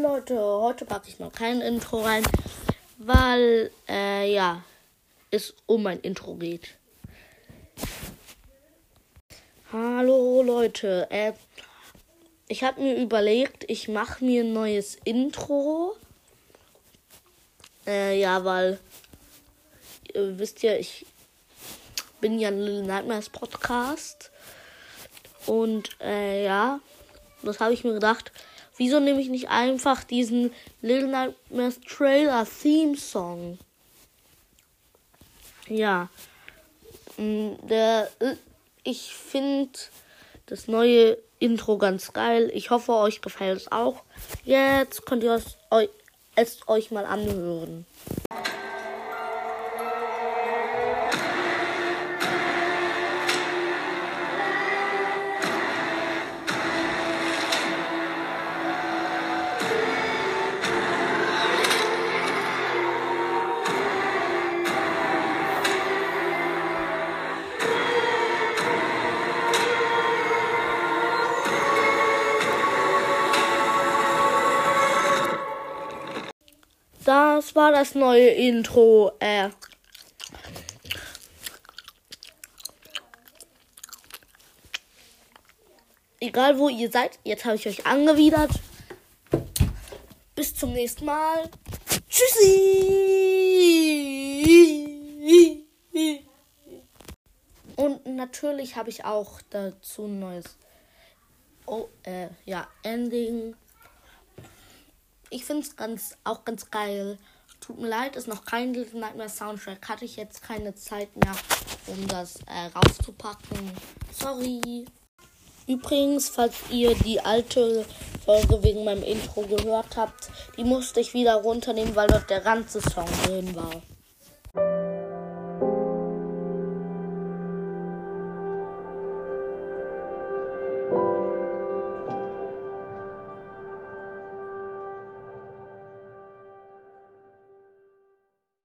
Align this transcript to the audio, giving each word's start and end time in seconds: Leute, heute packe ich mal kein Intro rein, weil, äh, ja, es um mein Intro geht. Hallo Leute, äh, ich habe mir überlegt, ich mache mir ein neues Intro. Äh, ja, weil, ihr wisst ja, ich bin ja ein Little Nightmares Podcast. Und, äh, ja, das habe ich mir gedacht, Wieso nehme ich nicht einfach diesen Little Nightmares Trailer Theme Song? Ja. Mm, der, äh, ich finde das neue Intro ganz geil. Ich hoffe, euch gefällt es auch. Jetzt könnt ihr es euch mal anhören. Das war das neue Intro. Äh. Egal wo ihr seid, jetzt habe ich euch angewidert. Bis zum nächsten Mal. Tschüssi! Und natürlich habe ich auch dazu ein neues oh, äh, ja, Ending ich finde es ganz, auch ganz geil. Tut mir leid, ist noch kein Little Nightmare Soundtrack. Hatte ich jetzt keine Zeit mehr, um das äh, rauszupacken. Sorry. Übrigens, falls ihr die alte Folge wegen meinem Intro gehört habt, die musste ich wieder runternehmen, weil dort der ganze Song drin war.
Leute, 0.00 0.38
heute 0.38 0.84
packe 0.84 1.08
ich 1.08 1.18
mal 1.18 1.30
kein 1.30 1.60
Intro 1.60 2.02
rein, 2.02 2.22
weil, 2.98 3.72
äh, 3.88 4.32
ja, 4.32 4.62
es 5.32 5.54
um 5.66 5.82
mein 5.82 5.98
Intro 6.00 6.34
geht. 6.34 6.76
Hallo 9.72 10.42
Leute, 10.42 11.08
äh, 11.10 11.32
ich 12.46 12.62
habe 12.62 12.80
mir 12.80 12.94
überlegt, 12.96 13.64
ich 13.68 13.88
mache 13.88 14.24
mir 14.24 14.44
ein 14.44 14.52
neues 14.52 14.96
Intro. 15.02 15.96
Äh, 17.84 18.20
ja, 18.20 18.44
weil, 18.44 18.78
ihr 20.14 20.38
wisst 20.38 20.62
ja, 20.62 20.74
ich 20.74 21.06
bin 22.20 22.38
ja 22.38 22.48
ein 22.48 22.60
Little 22.60 22.86
Nightmares 22.86 23.30
Podcast. 23.30 24.30
Und, 25.46 26.00
äh, 26.00 26.44
ja, 26.44 26.78
das 27.42 27.58
habe 27.58 27.74
ich 27.74 27.82
mir 27.82 27.94
gedacht, 27.94 28.30
Wieso 28.78 29.00
nehme 29.00 29.20
ich 29.20 29.28
nicht 29.28 29.50
einfach 29.50 30.04
diesen 30.04 30.52
Little 30.80 31.08
Nightmares 31.08 31.80
Trailer 31.80 32.46
Theme 32.46 32.96
Song? 32.96 33.58
Ja. 35.68 36.08
Mm, 37.16 37.50
der, 37.68 38.08
äh, 38.20 38.36
ich 38.84 39.12
finde 39.14 39.78
das 40.46 40.68
neue 40.68 41.18
Intro 41.40 41.76
ganz 41.76 42.12
geil. 42.12 42.50
Ich 42.54 42.70
hoffe, 42.70 42.94
euch 42.94 43.20
gefällt 43.20 43.60
es 43.60 43.72
auch. 43.72 44.02
Jetzt 44.44 45.04
könnt 45.04 45.22
ihr 45.22 45.40
es 46.36 46.60
euch 46.66 46.90
mal 46.90 47.04
anhören. 47.04 47.84
Das 77.08 77.56
war 77.56 77.72
das 77.72 77.94
neue 77.94 78.28
Intro. 78.28 79.12
Äh. 79.18 79.48
Egal 86.20 86.58
wo 86.58 86.68
ihr 86.68 86.90
seid, 86.90 87.18
jetzt 87.24 87.46
habe 87.46 87.56
ich 87.56 87.66
euch 87.66 87.86
angewidert. 87.86 88.50
Bis 90.34 90.54
zum 90.54 90.74
nächsten 90.74 91.06
Mal. 91.06 91.48
Tschüssi! 92.10 92.84
Und 97.76 98.04
natürlich 98.04 98.76
habe 98.76 98.90
ich 98.90 99.06
auch 99.06 99.40
dazu 99.48 100.04
ein 100.04 100.18
neues 100.18 100.58
oh, 101.64 101.88
äh, 102.02 102.28
ja, 102.44 102.68
Ending 102.82 103.56
ich 105.30 105.44
finde 105.44 105.62
es 105.62 105.76
ganz, 105.76 106.16
auch 106.24 106.44
ganz 106.44 106.70
geil. 106.70 107.18
Tut 107.60 107.80
mir 107.80 107.88
leid, 107.88 108.16
ist 108.16 108.28
noch 108.28 108.44
kein 108.44 108.72
Little 108.72 109.00
Nightmare 109.00 109.28
Soundtrack. 109.28 109.88
Hatte 109.88 110.04
ich 110.04 110.16
jetzt 110.16 110.42
keine 110.42 110.74
Zeit 110.74 111.14
mehr, 111.16 111.34
um 111.86 112.06
das 112.08 112.36
äh, 112.46 112.70
rauszupacken. 112.74 113.72
Sorry. 114.12 114.86
Übrigens, 115.66 116.28
falls 116.30 116.54
ihr 116.70 116.94
die 116.94 117.20
alte 117.20 117.84
Folge 118.24 118.62
wegen 118.62 118.84
meinem 118.84 119.02
Intro 119.02 119.42
gehört 119.42 119.96
habt, 119.96 120.30
die 120.56 120.64
musste 120.64 121.00
ich 121.00 121.12
wieder 121.14 121.34
runternehmen, 121.34 121.94
weil 121.94 122.06
dort 122.06 122.30
der 122.30 122.40
ganze 122.40 122.80
Song 122.80 123.08
drin 123.24 123.54
war. 123.54 123.82